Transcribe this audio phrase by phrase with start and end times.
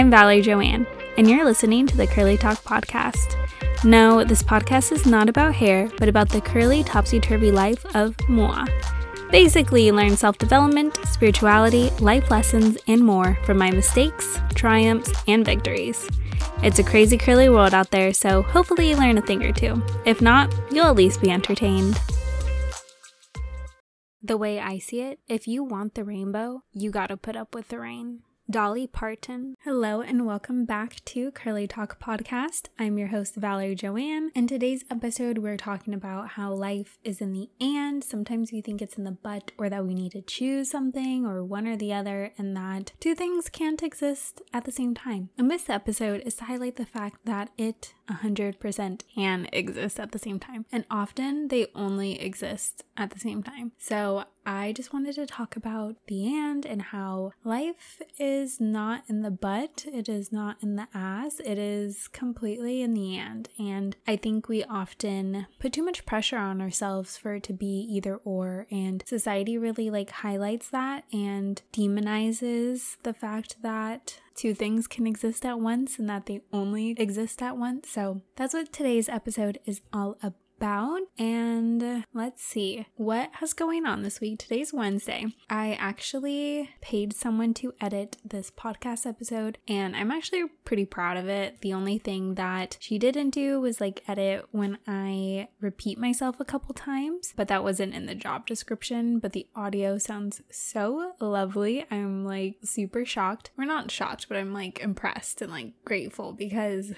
[0.00, 0.86] I'm Valerie Joanne,
[1.18, 3.36] and you're listening to the Curly Talk podcast.
[3.84, 8.16] No, this podcast is not about hair, but about the curly, topsy turvy life of
[8.26, 8.66] Moa.
[9.30, 15.44] Basically, you learn self development, spirituality, life lessons, and more from my mistakes, triumphs, and
[15.44, 16.08] victories.
[16.62, 19.82] It's a crazy curly world out there, so hopefully you learn a thing or two.
[20.06, 22.00] If not, you'll at least be entertained.
[24.22, 27.68] The way I see it, if you want the rainbow, you gotta put up with
[27.68, 28.22] the rain.
[28.50, 29.54] Dolly Parton.
[29.62, 32.64] Hello and welcome back to Curly Talk Podcast.
[32.80, 34.32] I'm your host, Valerie Joanne.
[34.34, 38.02] In today's episode, we're talking about how life is in the and.
[38.02, 41.44] Sometimes we think it's in the but, or that we need to choose something or
[41.44, 45.28] one or the other, and that two things can't exist at the same time.
[45.38, 50.18] And this episode is to highlight the fact that it 100% and exist at the
[50.18, 50.66] same time.
[50.72, 53.72] And often they only exist at the same time.
[53.78, 59.22] So I just wanted to talk about the and and how life is not in
[59.22, 63.48] the but, it is not in the as, it is completely in the and.
[63.58, 67.86] And I think we often put too much pressure on ourselves for it to be
[67.90, 68.66] either or.
[68.70, 75.44] And society really like highlights that and demonizes the fact that two things can exist
[75.44, 77.88] at once and that they only exist at once.
[77.88, 81.00] So that's what today's episode is all about about.
[81.18, 84.40] And let's see what has going on this week.
[84.40, 85.34] Today's Wednesday.
[85.48, 91.30] I actually paid someone to edit this podcast episode, and I'm actually pretty proud of
[91.30, 91.62] it.
[91.62, 96.44] The only thing that she didn't do was like edit when I repeat myself a
[96.44, 99.18] couple times, but that wasn't in the job description.
[99.18, 101.86] But the audio sounds so lovely.
[101.90, 103.50] I'm like super shocked.
[103.56, 106.92] We're not shocked, but I'm like impressed and like grateful because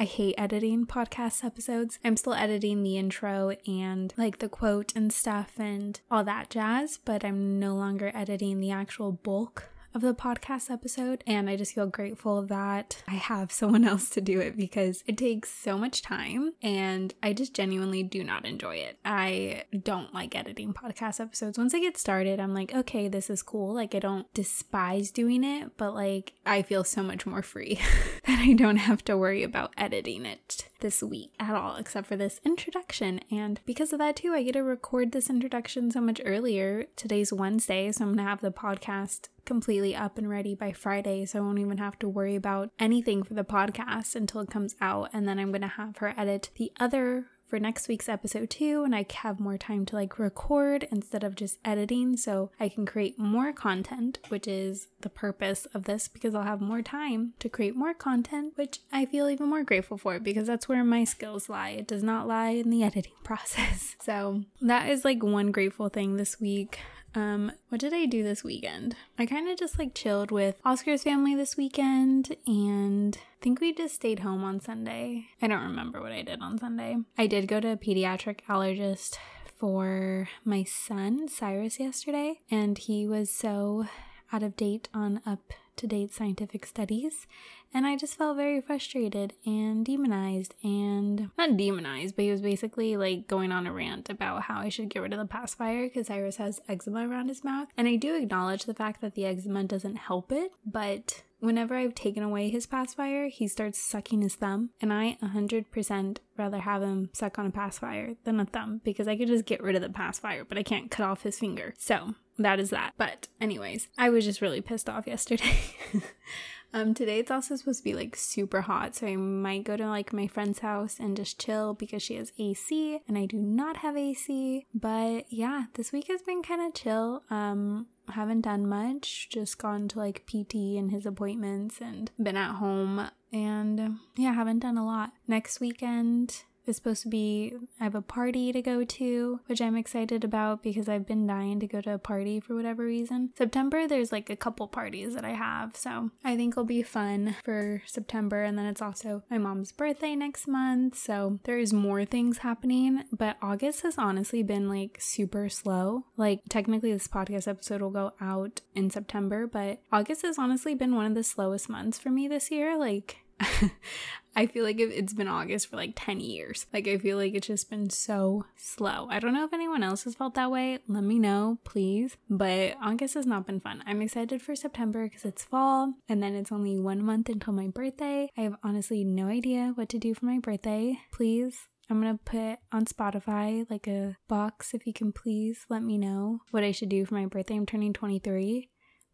[0.00, 1.98] I hate editing podcast episodes.
[2.04, 7.00] I'm still editing the intro and like the quote and stuff and all that jazz,
[7.04, 11.24] but I'm no longer editing the actual bulk of the podcast episode.
[11.26, 15.16] And I just feel grateful that I have someone else to do it because it
[15.16, 18.98] takes so much time and I just genuinely do not enjoy it.
[19.04, 21.58] I don't like editing podcast episodes.
[21.58, 23.74] Once I get started, I'm like, okay, this is cool.
[23.74, 27.80] Like, I don't despise doing it, but like, I feel so much more free
[28.26, 32.16] that I don't have to worry about editing it this week at all, except for
[32.16, 33.20] this introduction.
[33.30, 36.86] And because of that, too, I get to record this introduction so much earlier.
[36.96, 41.38] Today's Wednesday, so I'm to have the podcast completely up and ready by Friday, so
[41.38, 45.08] I won't even have to worry about anything for the podcast until it comes out.
[45.14, 48.84] And then I'm going to have her edit the other for next week's episode too
[48.84, 52.84] and I have more time to like record instead of just editing so I can
[52.84, 57.48] create more content which is the purpose of this because I'll have more time to
[57.48, 61.48] create more content which I feel even more grateful for because that's where my skills
[61.48, 65.88] lie it does not lie in the editing process so that is like one grateful
[65.88, 66.78] thing this week
[67.14, 68.96] um, what did I do this weekend?
[69.18, 73.72] I kind of just like chilled with Oscar's family this weekend and I think we
[73.72, 75.26] just stayed home on Sunday.
[75.40, 76.96] I don't remember what I did on Sunday.
[77.16, 79.16] I did go to a pediatric allergist
[79.58, 83.86] for my son, Cyrus, yesterday, and he was so
[84.32, 87.26] out of date on up to date scientific studies.
[87.72, 92.96] And I just felt very frustrated and demonized and not demonized, but he was basically
[92.96, 96.06] like going on a rant about how I should get rid of the pacifier because
[96.06, 97.68] Cyrus has eczema around his mouth.
[97.76, 101.94] And I do acknowledge the fact that the eczema doesn't help it, but whenever I've
[101.94, 107.10] taken away his pacifier, he starts sucking his thumb, and I 100% rather have him
[107.12, 109.88] suck on a pacifier than a thumb because I could just get rid of the
[109.88, 111.74] pacifier, but I can't cut off his finger.
[111.78, 112.94] So that is that.
[112.96, 115.56] But, anyways, I was just really pissed off yesterday.
[116.74, 119.88] Um, today it's also supposed to be like super hot, so I might go to
[119.88, 123.78] like my friend's house and just chill because she has AC and I do not
[123.78, 124.66] have AC.
[124.74, 127.22] But yeah, this week has been kind of chill.
[127.30, 132.56] Um, haven't done much, just gone to like PT and his appointments and been at
[132.56, 135.12] home and yeah, haven't done a lot.
[135.26, 139.76] Next weekend is supposed to be I have a party to go to, which I'm
[139.76, 143.30] excited about because I've been dying to go to a party for whatever reason.
[143.36, 147.36] September there's like a couple parties that I have, so I think it'll be fun
[147.44, 152.38] for September and then it's also my mom's birthday next month, so there's more things
[152.38, 156.04] happening, but August has honestly been like super slow.
[156.16, 160.94] Like technically this podcast episode will go out in September, but August has honestly been
[160.94, 162.76] one of the slowest months for me this year.
[162.76, 163.18] Like
[164.36, 166.66] I feel like it's been August for like 10 years.
[166.72, 169.08] Like, I feel like it's just been so slow.
[169.10, 170.78] I don't know if anyone else has felt that way.
[170.86, 172.16] Let me know, please.
[172.30, 173.82] But August has not been fun.
[173.84, 177.66] I'm excited for September because it's fall and then it's only one month until my
[177.66, 178.30] birthday.
[178.36, 180.98] I have honestly no idea what to do for my birthday.
[181.10, 185.96] Please I'm gonna put on Spotify like a box if you can please let me
[185.96, 187.56] know what I should do for my birthday.
[187.56, 188.68] I'm turning 23,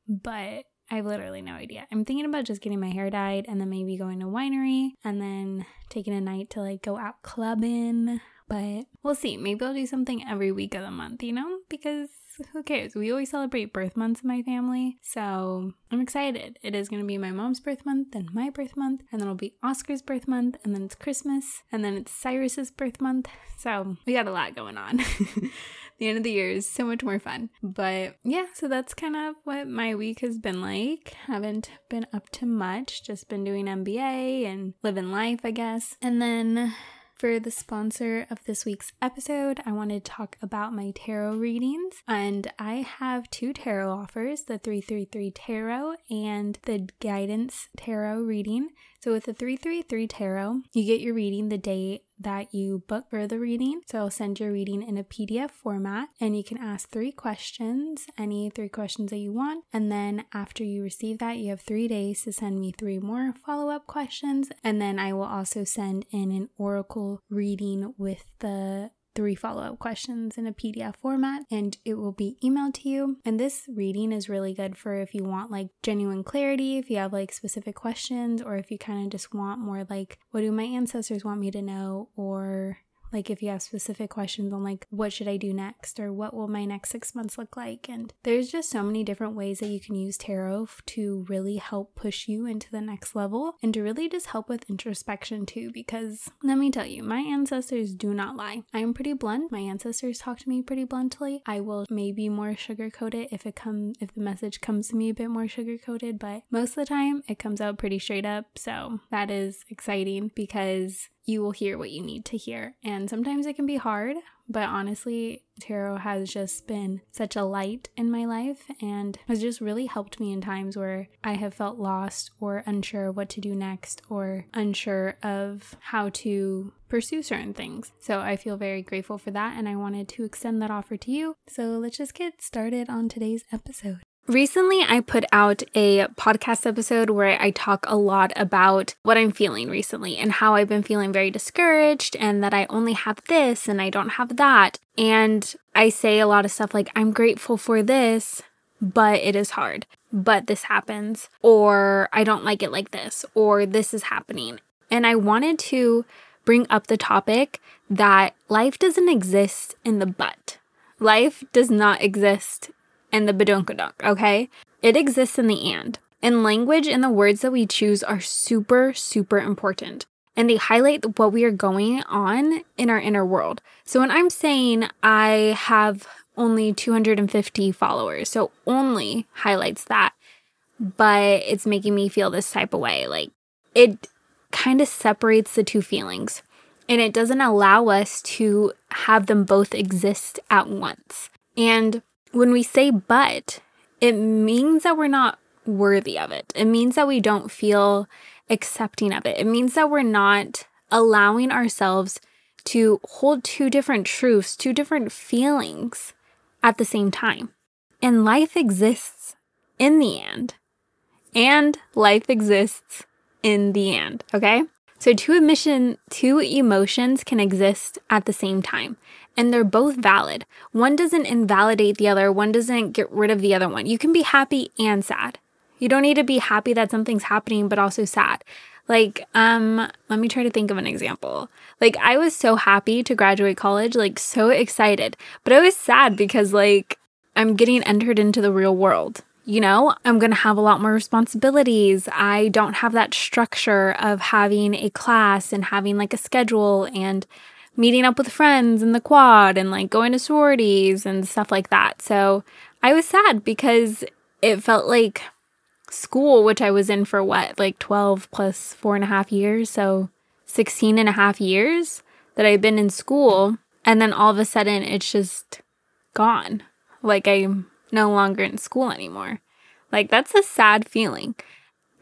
[0.08, 1.86] but I have literally no idea.
[1.90, 5.20] I'm thinking about just getting my hair dyed and then maybe going to winery and
[5.20, 8.20] then taking a night to like go out clubbing.
[8.46, 9.36] But we'll see.
[9.36, 11.58] Maybe I'll do something every week of the month, you know?
[11.70, 12.10] Because
[12.52, 12.94] who cares?
[12.94, 14.98] We always celebrate birth months in my family.
[15.02, 16.58] So I'm excited.
[16.62, 19.28] It is going to be my mom's birth month, then my birth month, and then
[19.28, 23.28] it'll be Oscar's birth month, and then it's Christmas, and then it's Cyrus's birth month.
[23.58, 25.00] So we got a lot going on.
[25.98, 27.50] the end of the year is so much more fun.
[27.62, 31.14] But yeah, so that's kind of what my week has been like.
[31.26, 35.96] Haven't been up to much, just been doing MBA and living life, I guess.
[36.02, 36.74] And then
[37.14, 42.02] for the sponsor of this week's episode, I want to talk about my tarot readings.
[42.08, 48.70] And I have two tarot offers the 333 Tarot and the Guidance Tarot reading.
[49.04, 53.26] So, with the 333 Tarot, you get your reading the day that you book for
[53.26, 53.82] the reading.
[53.84, 58.06] So, I'll send your reading in a PDF format and you can ask three questions,
[58.16, 59.66] any three questions that you want.
[59.74, 63.34] And then, after you receive that, you have three days to send me three more
[63.44, 64.48] follow up questions.
[64.64, 69.78] And then, I will also send in an oracle reading with the three follow up
[69.78, 73.18] questions in a PDF format and it will be emailed to you.
[73.24, 76.96] And this reading is really good for if you want like genuine clarity, if you
[76.98, 80.52] have like specific questions, or if you kind of just want more like, what do
[80.52, 82.08] my ancestors want me to know?
[82.16, 82.78] Or
[83.14, 86.34] like if you have specific questions on like what should I do next or what
[86.34, 89.68] will my next 6 months look like and there's just so many different ways that
[89.68, 93.82] you can use tarot to really help push you into the next level and to
[93.82, 98.36] really just help with introspection too because let me tell you my ancestors do not
[98.36, 98.62] lie.
[98.72, 99.52] I am pretty blunt.
[99.52, 101.42] My ancestors talk to me pretty bluntly.
[101.46, 104.96] I will maybe more sugar coat it if it comes if the message comes to
[104.96, 107.98] me a bit more sugar coated, but most of the time it comes out pretty
[107.98, 108.58] straight up.
[108.58, 112.74] So that is exciting because you will hear what you need to hear.
[112.84, 114.16] And sometimes it can be hard,
[114.48, 119.60] but honestly, tarot has just been such a light in my life and has just
[119.60, 123.40] really helped me in times where I have felt lost or unsure of what to
[123.40, 127.92] do next or unsure of how to pursue certain things.
[127.98, 131.10] So I feel very grateful for that and I wanted to extend that offer to
[131.10, 131.34] you.
[131.48, 134.00] So let's just get started on today's episode.
[134.26, 139.32] Recently, I put out a podcast episode where I talk a lot about what I'm
[139.32, 143.68] feeling recently and how I've been feeling very discouraged and that I only have this
[143.68, 144.78] and I don't have that.
[144.96, 148.40] And I say a lot of stuff like, I'm grateful for this,
[148.80, 153.66] but it is hard, but this happens, or I don't like it like this, or
[153.66, 154.58] this is happening.
[154.90, 156.06] And I wanted to
[156.46, 157.60] bring up the topic
[157.90, 160.56] that life doesn't exist in the but.
[160.98, 162.70] Life does not exist
[163.14, 164.50] and the badunkadunk, okay?
[164.82, 166.00] It exists in the and.
[166.20, 170.04] And language and the words that we choose are super, super important.
[170.34, 173.62] And they highlight what we are going on in our inner world.
[173.84, 180.12] So when I'm saying I have only 250 followers, so only highlights that,
[180.80, 183.06] but it's making me feel this type of way.
[183.06, 183.30] Like
[183.76, 184.08] it
[184.50, 186.42] kind of separates the two feelings
[186.88, 191.30] and it doesn't allow us to have them both exist at once.
[191.56, 192.02] And
[192.34, 193.60] when we say but,
[194.00, 196.52] it means that we're not worthy of it.
[196.54, 198.08] It means that we don't feel
[198.50, 199.38] accepting of it.
[199.38, 202.20] It means that we're not allowing ourselves
[202.64, 206.12] to hold two different truths, two different feelings
[206.62, 207.50] at the same time.
[208.02, 209.36] And life exists
[209.78, 210.54] in the end,
[211.34, 213.04] and life exists
[213.42, 214.64] in the end, okay?
[214.98, 218.96] So two emission, two emotions can exist at the same time
[219.36, 220.44] and they're both valid.
[220.72, 223.86] One doesn't invalidate the other, one doesn't get rid of the other one.
[223.86, 225.38] You can be happy and sad.
[225.78, 228.44] You don't need to be happy that something's happening, but also sad.
[228.86, 231.48] Like, um, let me try to think of an example.
[231.80, 236.16] Like, I was so happy to graduate college, like, so excited, but I was sad
[236.16, 236.98] because, like,
[237.34, 239.22] I'm getting entered into the real world.
[239.46, 242.08] You know, I'm going to have a lot more responsibilities.
[242.12, 247.26] I don't have that structure of having a class and having like a schedule and
[247.76, 251.70] meeting up with friends in the quad and like going to sororities and stuff like
[251.70, 252.00] that.
[252.00, 252.44] So
[252.82, 254.04] I was sad because
[254.42, 255.22] it felt like
[255.90, 259.70] school, which I was in for what, like 12 plus four and a half years.
[259.70, 260.10] So
[260.46, 262.02] 16 and a half years
[262.34, 263.58] that I've been in school.
[263.84, 265.60] And then all of a sudden it's just
[266.14, 266.62] gone.
[267.02, 269.40] Like I'm no longer in school anymore.
[269.92, 271.34] Like that's a sad feeling.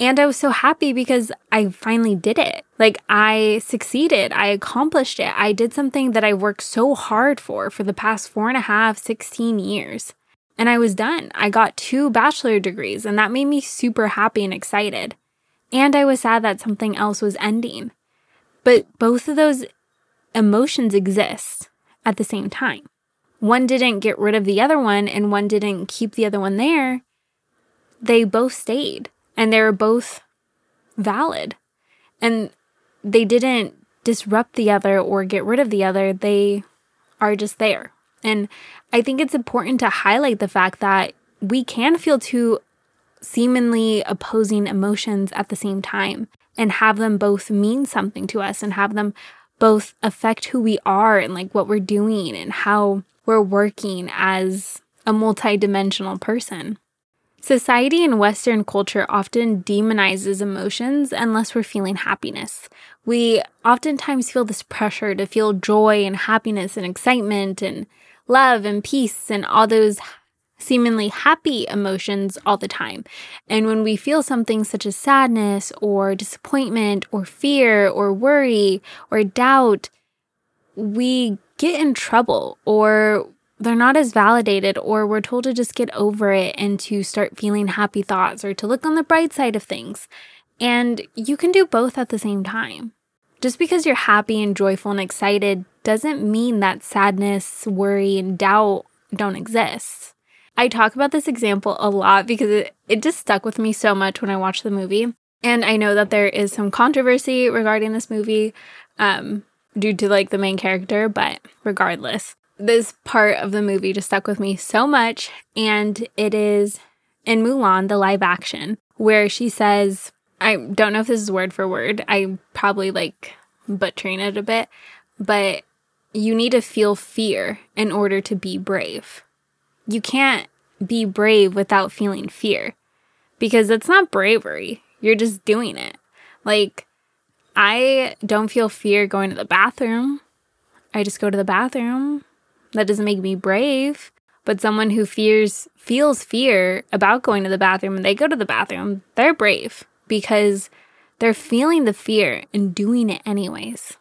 [0.01, 2.65] And I was so happy because I finally did it.
[2.79, 4.33] Like I succeeded.
[4.33, 5.33] I accomplished it.
[5.37, 8.63] I did something that I worked so hard for for the past four and a
[8.63, 10.15] half, 16 years.
[10.59, 11.31] And I was done.
[11.35, 15.15] I got two bachelor degrees and that made me super happy and excited.
[15.73, 17.93] And I was sad that something else was ending.
[18.65, 19.65] But both of those
[20.35, 21.69] emotions exist
[22.05, 22.83] at the same time.
[23.39, 26.57] One didn't get rid of the other one and one didn't keep the other one
[26.57, 27.03] there
[28.03, 30.21] they both stayed and they're both
[30.97, 31.57] valid.
[32.21, 32.51] And
[33.03, 33.75] they didn't
[34.05, 36.13] disrupt the other or get rid of the other.
[36.13, 36.63] They
[37.21, 37.93] are just there.
[38.23, 38.49] And
[38.93, 42.61] I think it's important to highlight the fact that we can feel two
[43.21, 48.63] seemingly opposing emotions at the same time and have them both mean something to us
[48.63, 49.15] and have them
[49.59, 54.83] both affect who we are and like what we're doing and how we're working as
[55.07, 56.79] a multidimensional person.
[57.43, 62.69] Society and Western culture often demonizes emotions unless we're feeling happiness.
[63.05, 67.89] We oftentimes feel this pressure to feel joy and happiness and excitement and
[68.29, 69.99] love and peace and all those
[70.57, 73.03] seemingly happy emotions all the time.
[73.49, 78.81] And when we feel something such as sadness or disappointment or fear or worry
[79.11, 79.91] or doubt,
[80.77, 83.27] we get in trouble or
[83.63, 87.39] they're not as validated, or we're told to just get over it and to start
[87.39, 90.09] feeling happy thoughts or to look on the bright side of things.
[90.61, 92.93] And you can do both at the same time.
[93.41, 98.85] Just because you're happy and joyful and excited doesn't mean that sadness, worry, and doubt
[99.15, 100.15] don't exist.
[100.57, 103.95] I talk about this example a lot because it, it just stuck with me so
[103.95, 105.13] much when I watched the movie.
[105.43, 108.55] And I know that there is some controversy regarding this movie
[108.99, 109.45] um,
[109.77, 114.27] due to like the main character, but regardless, this part of the movie just stuck
[114.27, 115.31] with me so much.
[115.57, 116.79] And it is
[117.25, 121.53] in Mulan, the live action, where she says, I don't know if this is word
[121.53, 122.05] for word.
[122.09, 123.35] I probably like
[123.69, 124.69] butchering it a bit,
[125.19, 125.63] but
[126.13, 129.25] you need to feel fear in order to be brave.
[129.87, 130.49] You can't
[130.85, 132.75] be brave without feeling fear
[133.39, 134.83] because it's not bravery.
[135.01, 135.97] You're just doing it.
[136.45, 136.87] Like,
[137.57, 140.21] I don't feel fear going to the bathroom.
[140.95, 142.25] I just go to the bathroom
[142.73, 144.11] that doesn't make me brave.
[144.45, 148.35] But someone who fears feels fear about going to the bathroom and they go to
[148.35, 150.69] the bathroom, they're brave because
[151.21, 153.97] they're feeling the fear and doing it anyways.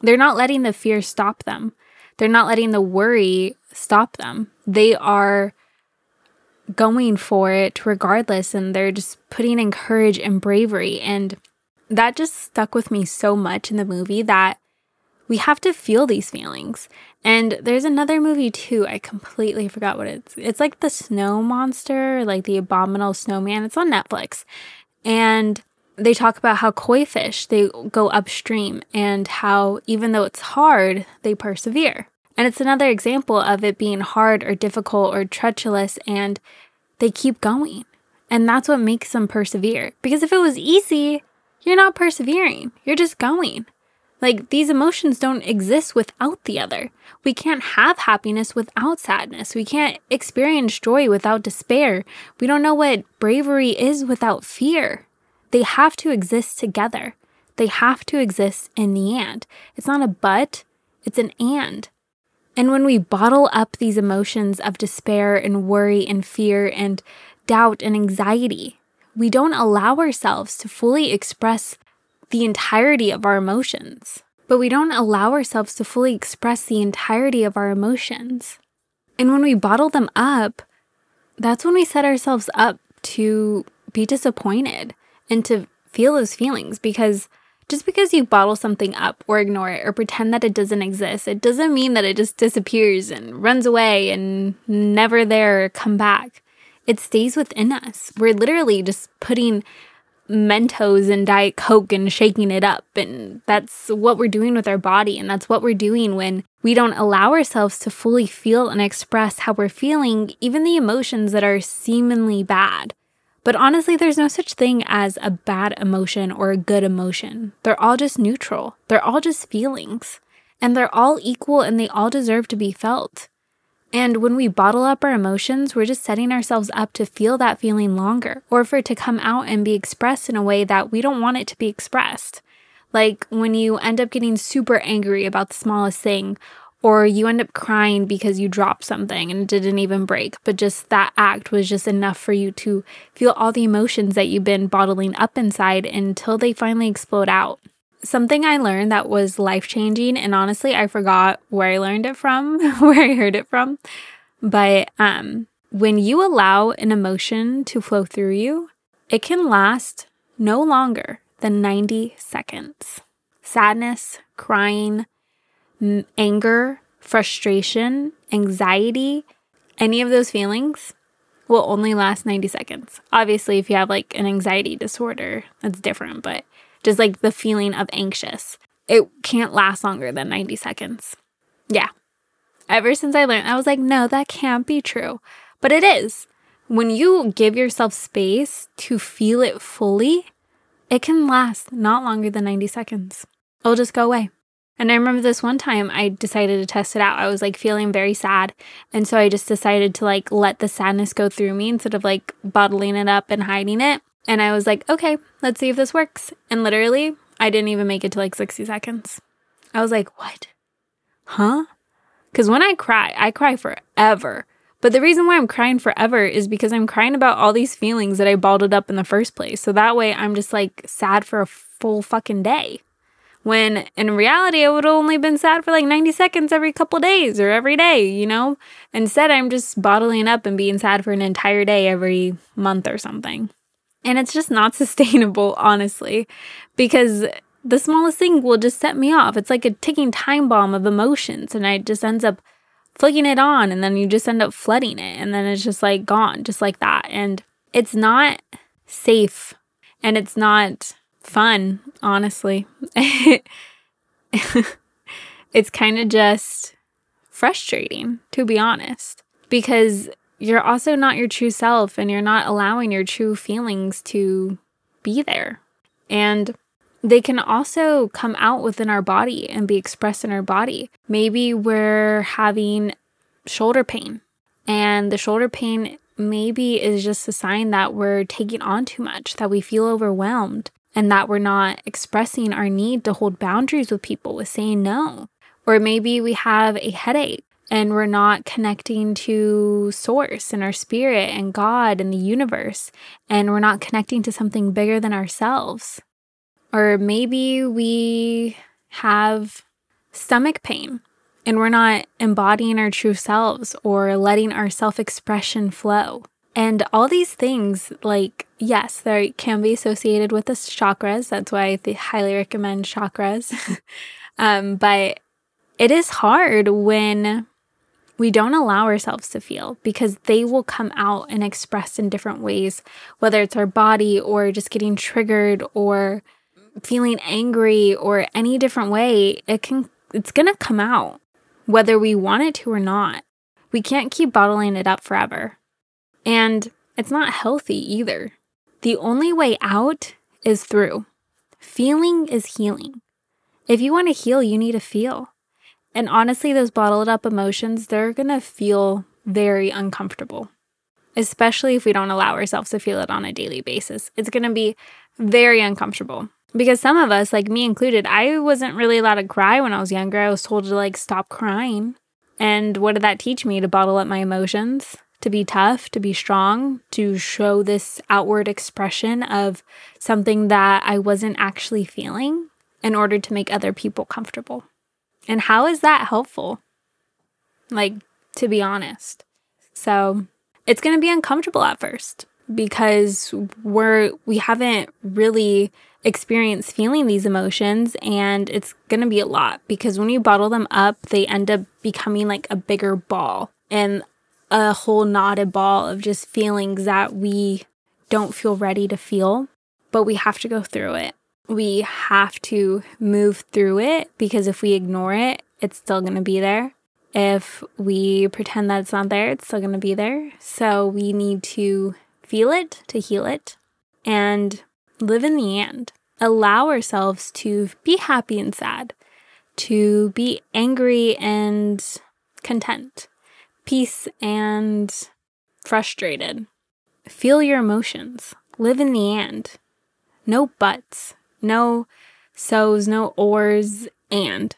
[0.00, 1.72] They're not letting the fear stop them.
[2.16, 4.50] They're not letting the worry stop them.
[4.66, 5.52] They are
[6.76, 11.36] going for it regardless and they're just putting in courage and bravery and
[11.88, 14.58] that just stuck with me so much in the movie that
[15.26, 16.88] we have to feel these feelings.
[17.22, 18.86] And there's another movie too.
[18.86, 20.34] I completely forgot what it's.
[20.38, 23.64] It's like the snow monster, like the abominable snowman.
[23.64, 24.44] It's on Netflix.
[25.04, 25.62] And
[25.96, 31.04] they talk about how koi fish, they go upstream and how even though it's hard,
[31.22, 32.08] they persevere.
[32.36, 36.40] And it's another example of it being hard or difficult or treacherous and
[37.00, 37.84] they keep going.
[38.30, 39.92] And that's what makes them persevere.
[40.00, 41.22] Because if it was easy,
[41.62, 42.72] you're not persevering.
[42.84, 43.66] You're just going.
[44.20, 46.90] Like these emotions don't exist without the other.
[47.24, 49.54] We can't have happiness without sadness.
[49.54, 52.04] We can't experience joy without despair.
[52.38, 55.06] We don't know what bravery is without fear.
[55.50, 57.16] They have to exist together.
[57.56, 59.46] They have to exist in the and.
[59.76, 60.64] It's not a but,
[61.04, 61.88] it's an and.
[62.56, 67.02] And when we bottle up these emotions of despair and worry and fear and
[67.46, 68.78] doubt and anxiety,
[69.16, 71.76] we don't allow ourselves to fully express
[72.30, 77.44] the entirety of our emotions, but we don't allow ourselves to fully express the entirety
[77.44, 78.58] of our emotions.
[79.18, 80.62] And when we bottle them up,
[81.38, 84.94] that's when we set ourselves up to be disappointed
[85.28, 87.28] and to feel those feelings because
[87.68, 91.28] just because you bottle something up or ignore it or pretend that it doesn't exist,
[91.28, 96.42] it doesn't mean that it just disappears and runs away and never there come back.
[96.86, 98.12] It stays within us.
[98.18, 99.62] We're literally just putting
[100.30, 102.84] Mentos and Diet Coke and shaking it up.
[102.96, 105.18] And that's what we're doing with our body.
[105.18, 109.40] And that's what we're doing when we don't allow ourselves to fully feel and express
[109.40, 112.94] how we're feeling, even the emotions that are seemingly bad.
[113.42, 117.52] But honestly, there's no such thing as a bad emotion or a good emotion.
[117.62, 120.20] They're all just neutral, they're all just feelings.
[120.62, 123.28] And they're all equal and they all deserve to be felt.
[123.92, 127.58] And when we bottle up our emotions, we're just setting ourselves up to feel that
[127.58, 130.92] feeling longer or for it to come out and be expressed in a way that
[130.92, 132.40] we don't want it to be expressed.
[132.92, 136.36] Like when you end up getting super angry about the smallest thing,
[136.82, 140.56] or you end up crying because you dropped something and it didn't even break, but
[140.56, 142.82] just that act was just enough for you to
[143.14, 147.60] feel all the emotions that you've been bottling up inside until they finally explode out
[148.02, 152.16] something I learned that was life changing, and honestly, I forgot where I learned it
[152.16, 153.78] from, where I heard it from.
[154.42, 158.70] But um, when you allow an emotion to flow through you,
[159.08, 160.06] it can last
[160.38, 163.00] no longer than 90 seconds.
[163.42, 165.06] Sadness, crying,
[165.80, 169.24] m- anger, frustration, anxiety,
[169.78, 170.94] any of those feelings
[171.48, 173.00] will only last 90 seconds.
[173.12, 176.44] Obviously, if you have like an anxiety disorder, that's different, but
[176.82, 178.58] just like the feeling of anxious,
[178.88, 181.16] it can't last longer than 90 seconds.
[181.68, 181.88] Yeah.
[182.68, 185.20] Ever since I learned, I was like, no, that can't be true.
[185.60, 186.26] But it is.
[186.68, 190.26] When you give yourself space to feel it fully,
[190.88, 193.26] it can last not longer than 90 seconds.
[193.64, 194.30] It'll just go away.
[194.78, 197.18] And I remember this one time I decided to test it out.
[197.18, 198.54] I was like feeling very sad.
[198.94, 202.02] And so I just decided to like let the sadness go through me instead of
[202.02, 204.00] like bottling it up and hiding it.
[204.26, 206.32] And I was like, okay, let's see if this works.
[206.50, 209.20] And literally, I didn't even make it to like 60 seconds.
[209.72, 210.48] I was like, what?
[211.24, 211.64] Huh?
[212.30, 214.46] Because when I cry, I cry forever.
[214.80, 218.18] But the reason why I'm crying forever is because I'm crying about all these feelings
[218.18, 219.60] that I bottled up in the first place.
[219.60, 222.80] So that way I'm just like sad for a full fucking day.
[223.42, 226.98] When in reality, I would have only been sad for like 90 seconds every couple
[226.98, 228.58] days or every day, you know?
[228.92, 232.98] Instead, I'm just bottling up and being sad for an entire day every month or
[232.98, 233.50] something.
[234.04, 236.26] And it's just not sustainable, honestly,
[236.76, 237.26] because
[237.64, 239.36] the smallest thing will just set me off.
[239.36, 242.40] It's like a ticking time bomb of emotions, and I just ends up
[242.94, 245.82] flicking it on, and then you just end up flooding it, and then it's just
[245.82, 247.06] like gone, just like that.
[247.10, 247.42] And
[247.72, 248.42] it's not
[248.86, 249.54] safe
[250.02, 252.66] and it's not fun, honestly.
[255.52, 256.74] it's kind of just
[257.30, 260.08] frustrating, to be honest, because
[260.40, 264.58] you're also not your true self and you're not allowing your true feelings to
[265.02, 265.60] be there.
[266.08, 266.56] And
[267.02, 270.90] they can also come out within our body and be expressed in our body.
[271.06, 272.94] Maybe we're having
[273.46, 274.20] shoulder pain,
[274.66, 279.36] and the shoulder pain maybe is just a sign that we're taking on too much,
[279.36, 284.02] that we feel overwhelmed, and that we're not expressing our need to hold boundaries with
[284.02, 285.28] people with saying no.
[285.66, 291.30] Or maybe we have a headache and we're not connecting to source and our spirit
[291.30, 292.90] and God and the universe,
[293.28, 296.00] and we're not connecting to something bigger than ourselves.
[296.72, 298.56] Or maybe we
[298.88, 299.62] have
[300.12, 301.00] stomach pain
[301.46, 306.24] and we're not embodying our true selves or letting our self expression flow.
[306.56, 311.28] And all these things, like, yes, they can be associated with the chakras.
[311.28, 313.78] That's why I highly recommend chakras.
[314.38, 315.20] um, but
[315.78, 317.46] it is hard when
[318.20, 322.40] we don't allow ourselves to feel because they will come out and express in different
[322.40, 322.82] ways,
[323.18, 326.22] whether it's our body or just getting triggered or
[326.82, 329.40] feeling angry or any different way.
[329.46, 331.22] It can, it's going to come out
[331.64, 333.24] whether we want it to or not.
[333.72, 335.56] We can't keep bottling it up forever.
[336.26, 338.34] And it's not healthy either.
[338.82, 341.06] The only way out is through.
[341.58, 343.00] Feeling is healing.
[343.66, 345.30] If you want to heal, you need to feel.
[345.94, 350.50] And honestly, those bottled up emotions, they're going to feel very uncomfortable,
[351.16, 354.10] especially if we don't allow ourselves to feel it on a daily basis.
[354.16, 354.76] It's going to be
[355.18, 356.28] very uncomfortable.
[356.52, 359.80] Because some of us, like me included, I wasn't really allowed to cry when I
[359.80, 360.18] was younger.
[360.18, 361.94] I was told to like stop crying.
[362.38, 363.60] And what did that teach me?
[363.60, 368.48] To bottle up my emotions, to be tough, to be strong, to show this outward
[368.48, 369.62] expression of
[369.98, 372.48] something that I wasn't actually feeling
[372.82, 374.64] in order to make other people comfortable.
[375.28, 376.60] And how is that helpful?
[377.70, 377.94] Like,
[378.36, 379.24] to be honest.
[379.72, 380.26] So,
[380.66, 387.26] it's going to be uncomfortable at first because we're we haven't really experienced feeling these
[387.26, 391.26] emotions and it's going to be a lot because when you bottle them up they
[391.26, 394.02] end up becoming like a bigger ball and
[394.50, 397.62] a whole knotted ball of just feelings that we
[398.08, 399.46] don't feel ready to feel
[399.92, 401.14] but we have to go through it
[401.50, 406.22] we have to move through it because if we ignore it it's still going to
[406.22, 406.74] be there
[407.12, 411.12] if we pretend that it's not there it's still going to be there so we
[411.12, 413.56] need to feel it to heal it
[414.04, 414.62] and
[415.00, 415.92] live in the and.
[416.20, 418.92] Allow ourselves to be happy and sad,
[419.56, 421.82] to be angry and
[422.42, 423.08] content,
[423.64, 424.92] peace and
[425.64, 426.46] frustrated.
[427.08, 428.34] Feel your emotions.
[428.58, 429.50] Live in the and.
[430.26, 431.86] No buts, no
[432.34, 434.54] so's, no ors, and.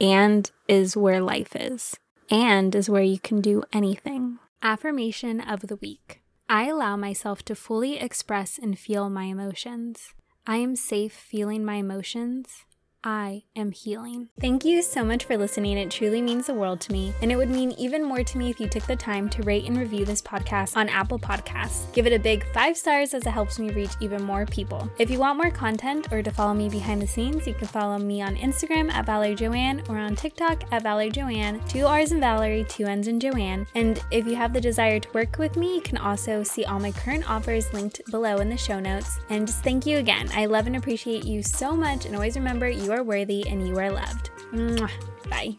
[0.00, 1.96] And is where life is.
[2.30, 4.38] And is where you can do anything.
[4.62, 6.20] Affirmation of the week.
[6.48, 10.12] I allow myself to fully express and feel my emotions.
[10.46, 12.65] I am safe feeling my emotions.
[13.08, 14.30] I am healing.
[14.40, 15.78] Thank you so much for listening.
[15.78, 17.14] It truly means the world to me.
[17.22, 19.64] And it would mean even more to me if you took the time to rate
[19.64, 21.92] and review this podcast on Apple Podcasts.
[21.92, 24.90] Give it a big five stars as it helps me reach even more people.
[24.98, 27.96] If you want more content or to follow me behind the scenes, you can follow
[27.96, 32.18] me on Instagram at Valerie Joanne or on TikTok at Valerie Joanne, two R's in
[32.18, 33.68] Valerie, two N's in Joanne.
[33.76, 36.80] And if you have the desire to work with me, you can also see all
[36.80, 39.20] my current offers linked below in the show notes.
[39.30, 40.28] And just thank you again.
[40.34, 42.04] I love and appreciate you so much.
[42.04, 44.30] And always remember, you are worthy and you are loved.
[45.28, 45.56] Bye.